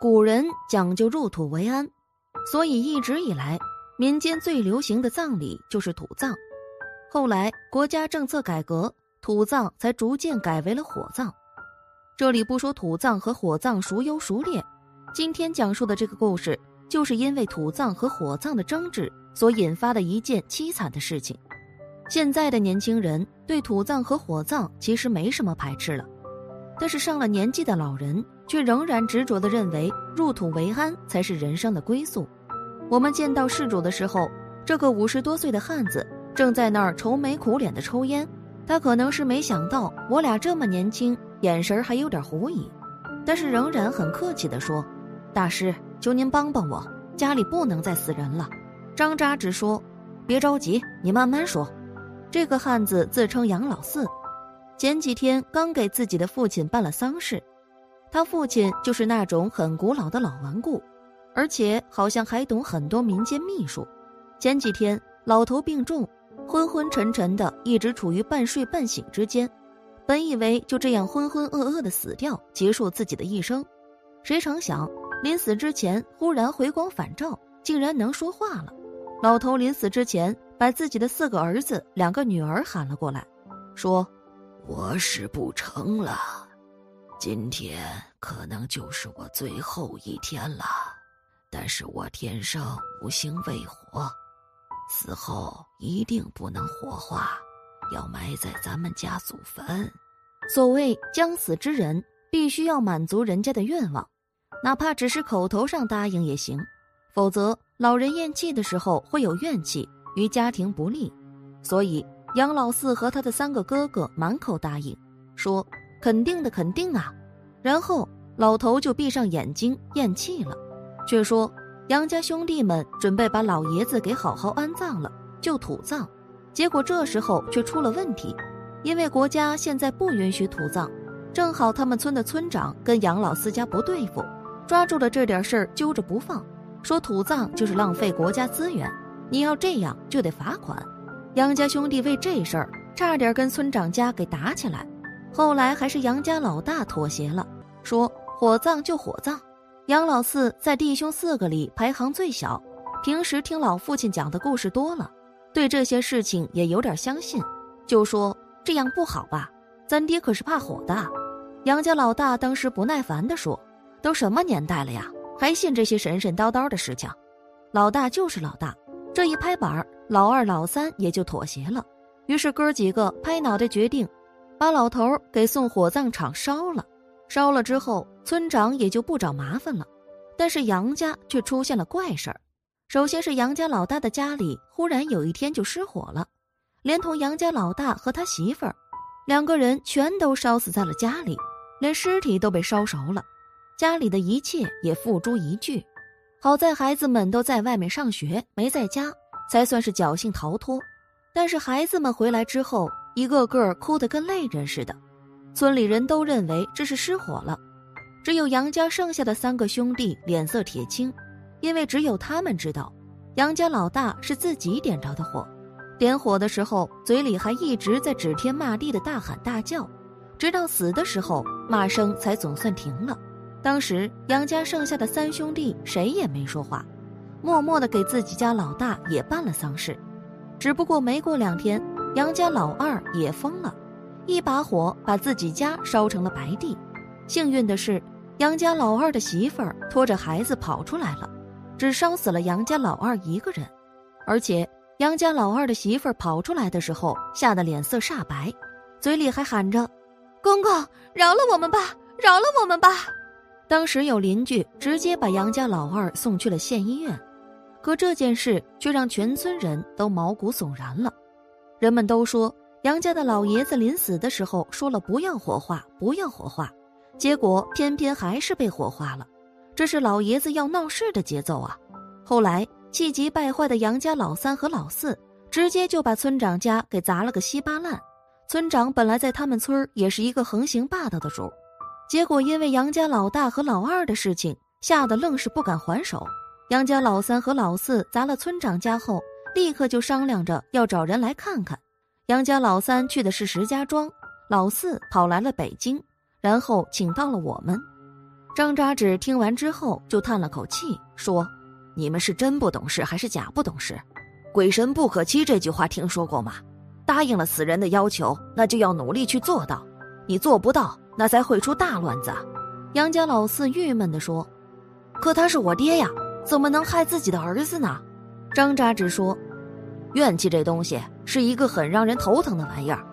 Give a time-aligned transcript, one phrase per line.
[0.00, 1.86] 古人讲究入土为安，
[2.50, 3.58] 所以一直以来，
[3.98, 6.34] 民间最流行的葬礼就是土葬。
[7.10, 8.90] 后来国家政策改革，
[9.20, 11.30] 土葬才逐渐改为了火葬。
[12.16, 14.64] 这里不说土葬和火葬孰优孰劣，
[15.12, 16.58] 今天讲述的这个故事，
[16.88, 21.36] 就是因为土葬和火葬的争执所引发的一件凄惨的事情。
[22.08, 26.06] 现在的年轻人对土葬和火葬其实没什么排斥了。
[26.78, 32.26] 但是上了年纪的老人却仍然执着地认为入土为安才是人生的归宿。
[32.90, 34.28] 我们见到事主的时候，
[34.64, 36.04] 这个五十多岁的汉子
[36.34, 38.26] 正在那儿愁眉苦脸地抽烟。
[38.66, 42.68] 他可能是没想到我俩这么年轻，眼神还有点狐疑，
[43.24, 44.84] 但是仍然很客气地说
[45.32, 46.84] ：“大师，求您帮帮我，
[47.16, 48.50] 家里不能再死人了。”
[48.96, 49.80] 张扎直说
[50.26, 51.70] ：“别着急，你慢慢说。”
[52.32, 54.04] 这个汉子自称杨老四。
[54.76, 57.40] 前几天刚给自己的父亲办了丧事，
[58.10, 60.82] 他父亲就是那种很古老的老顽固，
[61.34, 63.86] 而且好像还懂很多民间秘术。
[64.38, 66.08] 前几天老头病重，
[66.46, 69.48] 昏昏沉沉的，一直处于半睡半醒之间。
[70.06, 73.64] 本以为就这样浑浑噩噩的死掉，结束自己的一生，
[74.22, 74.90] 谁成想
[75.22, 78.72] 临死之前忽然回光返照，竟然能说话了。
[79.22, 83.24] 老头临死之前把自己的四个儿子、两个女儿喊了过来，
[83.74, 84.06] 说。
[84.66, 86.16] 我是不成了，
[87.20, 87.86] 今天
[88.18, 90.64] 可能就是我最后一天了。
[91.50, 92.64] 但是我天生
[93.02, 94.10] 五行未火，
[94.88, 97.32] 死后一定不能火化，
[97.92, 99.92] 要埋在咱们家祖坟。
[100.48, 104.08] 所谓将死之人，必须要满足人家的愿望，
[104.64, 106.58] 哪怕只是口头上答应也行，
[107.12, 111.12] 否则老人咽气的时候会有怨气，与家庭不利。
[111.62, 112.02] 所以。
[112.36, 114.96] 杨老四和他的三个哥哥满口答应，
[115.34, 115.66] 说
[116.00, 117.12] ：“肯定的，肯定啊。”
[117.62, 120.56] 然后老头就闭上眼睛咽气了，
[121.06, 121.52] 却说
[121.88, 126.08] ：“杨家兄弟们准备把老爷子给好好安葬了，就土葬。”
[126.52, 128.34] 结果这时候却出了问题，
[128.82, 130.90] 因为国家现在不允许土葬，
[131.32, 134.24] 正好他们村的村长跟杨老四家不对付，
[134.66, 136.44] 抓住了这点事儿揪着不放，
[136.82, 138.90] 说土葬就是浪费国家资源，
[139.30, 140.76] 你要这样就得罚款。
[141.34, 144.84] 杨家兄弟为这事儿差点跟村长家给打起来，
[145.32, 147.46] 后来还是杨家老大妥协了，
[147.82, 149.40] 说火葬就火葬。
[149.86, 152.62] 杨老四在弟兄四个里排行最小，
[153.02, 155.10] 平时听老父亲讲的故事多了，
[155.52, 157.42] 对这些事情也有点相信，
[157.86, 159.50] 就说这样不好吧，
[159.88, 160.94] 咱爹可是怕火的。
[161.64, 163.58] 杨家老大当时不耐烦地说
[164.00, 165.06] ：“都什么年代了呀，
[165.38, 167.10] 还信这些神神叨叨的事情？”
[167.72, 168.74] 老大就是老大，
[169.14, 169.86] 这一拍板。
[170.08, 171.84] 老二、老三也就妥协了，
[172.26, 174.08] 于是哥几个拍脑袋决定，
[174.60, 176.84] 把老头给送火葬场烧了。
[177.30, 179.86] 烧了之后，村长也就不找麻烦了。
[180.36, 182.38] 但是杨家却出现了怪事儿。
[182.86, 186.26] 首先是杨家老大的家里忽然有一天就失火了，
[186.82, 188.76] 连同杨家老大和他媳妇儿
[189.26, 191.34] 两个人全都烧死在了家里，
[191.80, 193.24] 连尸体都被烧熟了，
[193.78, 195.82] 家里的一切也付诸一炬。
[196.38, 199.10] 好在孩子们都在外面上学，没在家。
[199.50, 200.78] 才算是侥幸逃脱，
[201.34, 202.88] 但是孩子们回来之后，
[203.20, 204.96] 一个个哭得跟泪人似的。
[205.52, 207.54] 村里人都认为这是失火了，
[208.24, 211.12] 只有杨家剩下的三个兄弟脸色铁青，
[211.60, 212.90] 因为只有他们知道，
[213.34, 215.46] 杨家老大是自己点着的火。
[215.98, 219.86] 点火的时候，嘴里还一直在指天骂地的大喊大叫，
[220.38, 223.18] 直到死的时候，骂声才总算停了。
[223.60, 226.82] 当时杨家剩下的三兄弟谁也没说话。
[227.42, 229.94] 默默的给自己家老大也办了丧事，
[230.58, 231.82] 只不过没过两天，
[232.14, 233.72] 杨家老二也疯了，
[234.26, 236.76] 一把火把自己家烧成了白地。
[237.28, 238.02] 幸运的是，
[238.38, 241.30] 杨家老二的媳妇儿拖着孩子跑出来了，
[241.78, 243.64] 只烧死了杨家老二一个人。
[244.26, 248.52] 而且杨家老二的媳妇儿跑出来的时候，吓得脸色煞白，
[249.00, 249.88] 嘴里还喊着
[250.42, 250.72] ：“公公，
[251.14, 251.78] 饶了我们吧，
[252.18, 252.88] 饶了我们吧！”
[253.68, 257.18] 当时有邻居直接把杨家老二送去了县医院。
[257.80, 261.10] 可这件事却让全村人都毛骨悚然了。
[261.80, 266.70] 人们都说杨家的老爷子临死的时候说了不要火化，不要火化，
[267.16, 269.26] 结果偏偏还是被火化了。
[269.74, 271.74] 这是老爷子要闹事的节奏啊！
[272.22, 275.18] 后来气急败坏的杨家老三和老四
[275.50, 277.98] 直接就把村长家给砸了个稀巴烂。
[278.46, 281.50] 村长本来在他们村也是一个横行霸道的主，
[282.10, 286.26] 结果因为杨家老大和老二的事情，吓得愣是不敢还手。
[286.68, 289.20] 杨家老三和老四砸了村长家后，
[289.54, 291.78] 立刻就商量着要找人来看看。
[292.26, 294.08] 杨家老三去的是石家庄，
[294.48, 296.00] 老四跑来了北京，
[296.40, 297.80] 然后请到了我们。
[298.56, 301.46] 张扎纸听完之后就叹了口气，说
[301.96, 303.98] ：“你们是真不懂事还是假不懂事？
[304.52, 306.54] 鬼神不可欺这句话听说过吗？
[307.06, 309.84] 答应了死人的要求，那就要努力去做到。
[310.26, 312.32] 你做不到，那才会出大乱子。”
[312.94, 314.48] 杨家老四郁闷地说
[315.22, 316.08] ：“可他是我爹呀，
[316.44, 318.00] 怎么能害自己的儿子呢？”
[318.54, 319.36] 张扎直说
[320.14, 323.04] ：“怨气这东西是一个很让人头疼的玩意儿，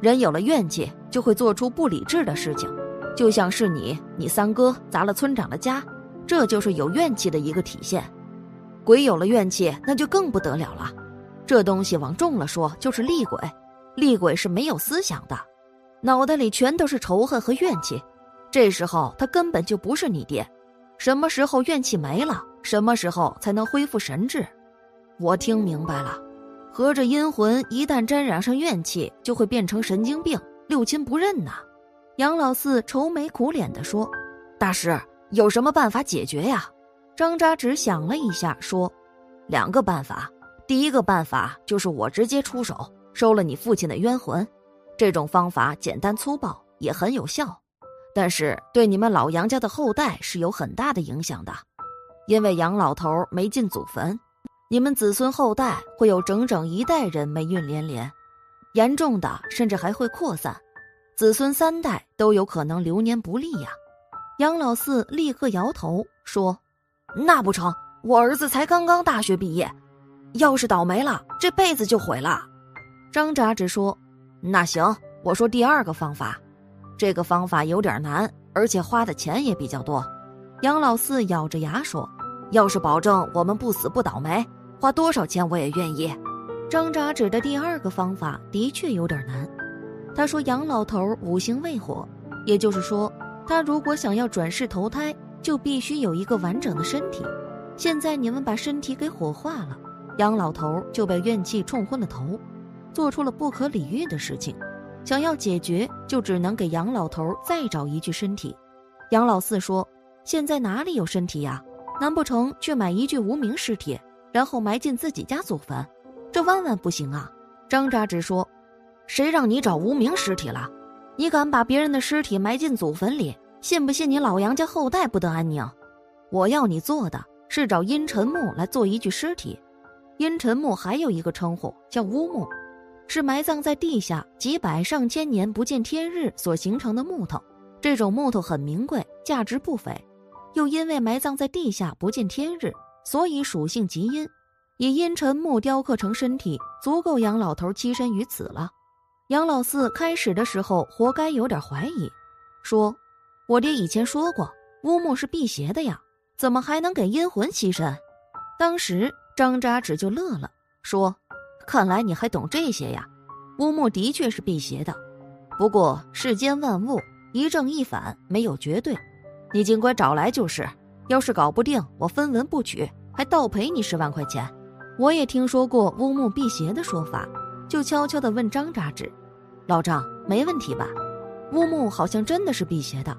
[0.00, 2.70] 人有了怨气就会做出不理智的事情，
[3.16, 5.82] 就像是你，你三哥砸了村长的家，
[6.26, 8.04] 这就是有怨气的一个体现。
[8.84, 10.90] 鬼有了怨气，那就更不得了了，
[11.44, 13.38] 这东西往重了说就是厉鬼，
[13.96, 15.36] 厉鬼是没有思想的，
[16.00, 18.00] 脑袋里全都是仇恨和怨气。”
[18.48, 20.48] 这时候他根本就不是你爹，
[20.96, 24.46] 什么时候怨气没了，什么时候才能恢复神智？
[25.18, 26.18] 我听明白了，
[26.70, 31.52] 合着阴魂一旦沾染上怨气，就会变成神经病，六亲不认呐。
[32.16, 34.08] 杨老四愁眉苦脸地说
[34.60, 34.98] ：“大师
[35.30, 36.66] 有什么办法解决呀？”
[37.16, 38.92] 张扎只想了一下，说
[39.48, 40.30] ：“两个办法，
[40.66, 42.76] 第一个办法就是我直接出手
[43.14, 44.46] 收了你父亲的冤魂，
[44.98, 47.58] 这种方法简单粗暴，也很有效。”
[48.14, 51.52] 但是对你们老杨家的后代是有很大的影响的，
[52.26, 54.18] 因为杨老头没进祖坟，
[54.68, 58.10] 你们子孙后代会有整整一代人霉运连连，
[58.74, 60.56] 严重的甚至还会扩散，
[61.14, 63.68] 子孙三代都有可能流年不利呀。
[64.38, 66.58] 杨老四立刻摇头说
[67.14, 67.72] ：“那不成，
[68.02, 69.70] 我儿子才刚刚大学毕业，
[70.32, 72.42] 要是倒霉了，这辈子就毁了。”
[73.12, 73.96] 张扎只说
[74.42, 76.36] ：“那行，我说第二个方法。”
[76.98, 80.04] 这个方法有点难，而且花的钱也比较多。
[80.62, 82.08] 杨老四咬着牙说
[82.50, 84.44] ：“要是保证我们不死不倒霉，
[84.80, 86.14] 花多少钱我也愿意。”
[86.68, 89.48] 张扎指的第二个方法的确有点难。
[90.14, 92.08] 他说：“杨老头五行未火，
[92.44, 93.12] 也就是说，
[93.46, 97.22] 他如果想要转世投胎，就必须有一个完整的身体。
[97.76, 99.78] 现在你们把身体给火化了，
[100.18, 102.40] 杨老头就被怨气冲昏了头，
[102.92, 104.56] 做出了不可理喻的事情。”
[105.04, 108.56] 想要解决，就只能给杨老头再找一具身体。
[109.12, 109.86] 杨老四说
[110.24, 111.62] ：“现在哪里有身体呀？
[112.00, 113.96] 难不成去买一具无名尸体，
[114.36, 115.82] 然后埋进自己家祖坟？
[116.30, 117.32] 这万万不行啊！”
[117.70, 118.46] 张扎直说
[119.08, 120.68] ：“谁让你找无名尸体了？
[121.16, 125.66] 你敢把别人的尸体埋进祖坟里，信不信你老杨家后代不得安宁？
[126.30, 127.18] 我要你做的
[127.48, 129.58] 是找阴沉木来做一具尸体。
[130.18, 132.46] 阴沉木还有一个称呼叫乌木。”
[133.08, 137.42] 是埋葬在地下几百上千年不见天日所形成的木头，
[137.80, 139.96] 这种木头很名贵，价值不菲，
[140.52, 142.70] 又因为埋葬在地下不见天日，
[143.06, 144.28] 所以属性极阴，
[144.78, 148.68] 以阴沉木雕刻成身体，足够杨老头栖身于此了。
[149.28, 152.10] 杨老四开始的时候活该有点怀疑，
[152.64, 152.94] 说
[153.48, 156.00] ：“我爹以前说过，乌木是辟邪的呀，
[156.36, 157.96] 怎么还能给阴魂栖身？”
[158.58, 160.50] 当时张扎纸就乐了，
[160.82, 161.14] 说。
[161.68, 163.04] 看来你还懂这些呀，
[163.58, 164.94] 乌木的确是辟邪的，
[165.58, 167.00] 不过世间万物
[167.32, 168.96] 一正一反，没有绝对。
[169.52, 170.64] 你尽管找来就是，
[171.08, 174.48] 要是搞不定，我分文不取，还倒赔你十万块钱。
[174.98, 177.28] 我也听说过乌木辟邪的说法，
[177.68, 179.10] 就悄悄地问张扎纸
[179.66, 180.86] ：“老张，没问题吧？
[181.52, 183.16] 乌木好像真的是辟邪的，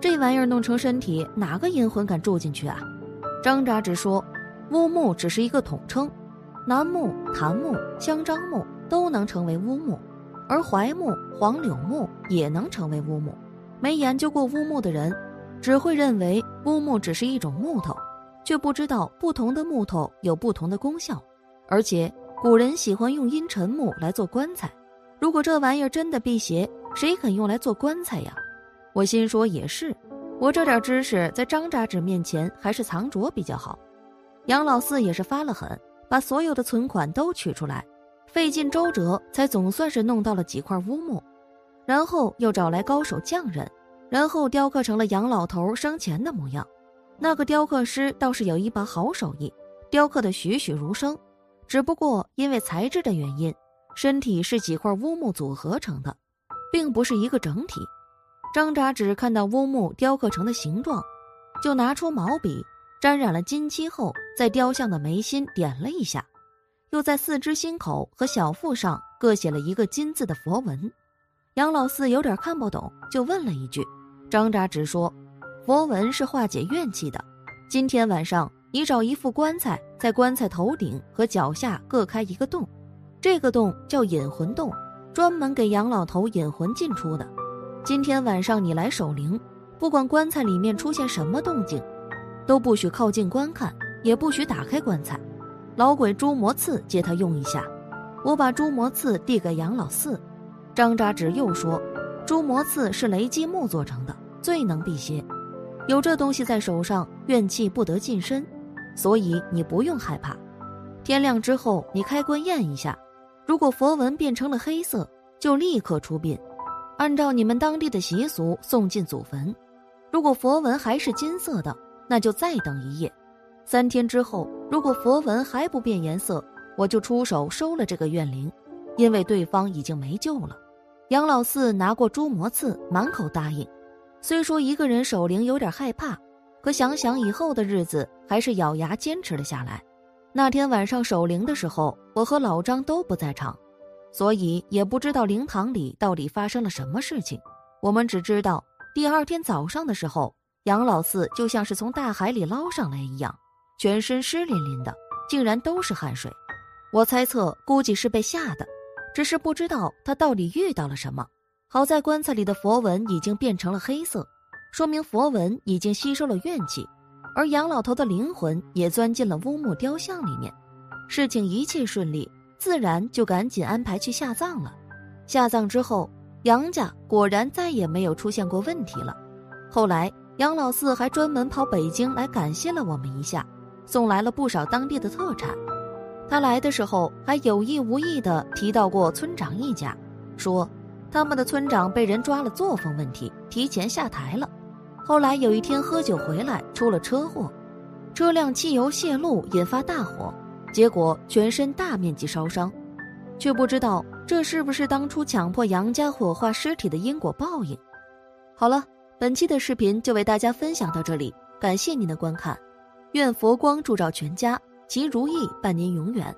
[0.00, 2.78] 这玩意儿弄成身体，哪个阴魂敢住进去啊？”
[3.42, 4.24] 张扎纸说
[4.70, 6.10] ：“乌木只是一个统称。”
[6.66, 9.98] 楠木、檀木、香樟木都能成为乌木，
[10.48, 13.34] 而槐木、黄柳木也能成为乌木。
[13.80, 15.14] 没研究过乌木的人，
[15.64, 17.96] 只会认为乌木只是一种木头，
[18.44, 21.18] 却不知道不同的木头有不同的功效。
[21.68, 24.70] 而且古人喜欢用阴沉木来做棺材，
[25.18, 28.36] 如果这玩意儿真的辟邪，谁肯用来做棺材呀？
[28.92, 29.96] 我心说也是，
[30.38, 33.78] 我这点知识在张扎纸面前还是藏拙比较好。
[34.44, 35.80] 杨老四也是发了狠。
[36.10, 37.82] 把所有的存款都取出来，
[38.26, 41.22] 费尽周折才总算是弄到了几块乌木，
[41.86, 43.66] 然后又找来高手匠人，
[44.10, 46.66] 然后雕刻成了杨老头生前的模样。
[47.18, 49.52] 那个雕刻师倒是有一把好手艺，
[49.90, 51.16] 雕刻的栩栩如生。
[51.66, 53.54] 只不过因为材质的原因，
[53.94, 56.16] 身体是几块乌木组合成的，
[56.72, 57.80] 并不是一个整体。
[58.52, 61.02] 张扎只看到乌木雕刻成的形状，
[61.62, 62.64] 就拿出毛笔。
[63.00, 66.24] 沾染了金漆后，在雕像的眉心点了一下，
[66.90, 70.90] 又在四肢心口和小腹上各写了一个金字的佛文。
[71.54, 73.80] 杨老四有点看不懂，就问了一句
[74.28, 75.12] ：“张扎只说，
[75.64, 77.24] 佛文是化解怨气的。
[77.70, 82.68] 今天晚上你找一副棺材，在棺材头顶和脚下各开一个洞，
[83.20, 84.72] 这个洞叫引魂洞，
[85.12, 87.24] 专门给杨老头引魂进出的。
[87.84, 89.38] 今天晚上你来守灵，
[89.78, 91.80] 不管棺材里面出现什么动静，
[92.48, 95.20] 都不许靠近观看，也不许打开棺材。
[95.76, 97.64] 老鬼朱魔刺借他用一下。
[98.24, 100.20] 我把朱魔刺递给杨老四，
[100.74, 101.80] 张扎纸又说
[102.26, 105.24] ：“朱魔刺是雷击木做成的，最能辟邪。
[105.86, 108.44] 有这东西在手上，怨气不得近身，
[108.94, 110.36] 所以你不用害怕。
[111.02, 112.98] 天亮之后，你开棺验一下，
[113.46, 116.38] 如果佛纹变成了黑色，就立刻出殡，
[116.98, 119.54] 按照你们当地的习俗送进祖坟。
[120.10, 121.76] 如果佛纹还是金色的，
[122.08, 123.12] 那就再等一夜。
[123.64, 126.44] 三天之后，如果佛纹还不变颜色。”
[126.76, 128.50] 我就出手收了这个怨灵，
[128.96, 130.58] 因为对方已经没救了。
[131.14, 133.64] 杨老四拿过朱魔刺，满口答应。
[134.20, 136.18] 虽说一个人守灵有点害怕，
[136.60, 139.80] 可想想以后的日子，还是咬牙坚持了下来。
[140.32, 143.56] 那天晚上守灵的时候，我和老张都不在场，
[144.10, 147.38] 所以也不知道灵堂里到底发生了什么事情。
[147.80, 153.32] 我们只知道第二天早上的时候，杨老四就像是从大海里捞上来一样，
[153.78, 154.92] 全身湿淋淋的，
[155.30, 156.28] 竟然都是汗水。
[156.92, 158.66] 我猜测，估计是被吓的，
[159.14, 161.24] 只是不知道他到底遇到了什么。
[161.68, 164.26] 好在棺材里的佛纹已经变成了黑色，
[164.72, 166.86] 说明佛纹已经吸收了怨气，
[167.34, 170.52] 而杨老头的灵魂也钻进了乌木雕像里面。
[171.08, 174.74] 事情一切顺利，自然就赶紧安排去下葬了。
[175.26, 176.08] 下葬之后，
[176.42, 179.16] 杨家果然再也没有出现过问题了。
[179.70, 183.44] 后来，杨老四还专门跑北京来感谢了我们一下，
[183.84, 185.50] 送来了不少当地的特产。
[186.28, 189.96] 他来的时候还有意无意地提到过村长一家，
[190.36, 190.68] 说
[191.10, 194.48] 他们的村长被人抓了作风问题，提前下台了。
[195.04, 197.52] 后来有一天喝酒回来出了车祸，
[198.14, 200.32] 车辆汽油泄漏引发大火，
[200.72, 202.72] 结果全身大面积烧伤，
[203.38, 207.78] 却不知道这是不是当初强迫杨家火化尸体的因果报应。
[208.56, 208.82] 好了，
[209.18, 212.58] 本期的视频就为大家分享到这里，感谢您的观看，
[213.12, 214.58] 愿佛光照照全家。
[214.94, 216.32] 吉如意伴您永远。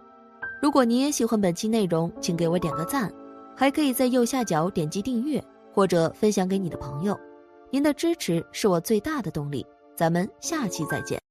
[0.62, 3.12] 如果您也喜欢本期内容，请给我点个赞，
[3.54, 5.44] 还可以在右下角点击订阅
[5.74, 7.14] 或者分享给你的朋友。
[7.70, 9.66] 您的支持是我最大的动力。
[9.94, 11.25] 咱们下期再见。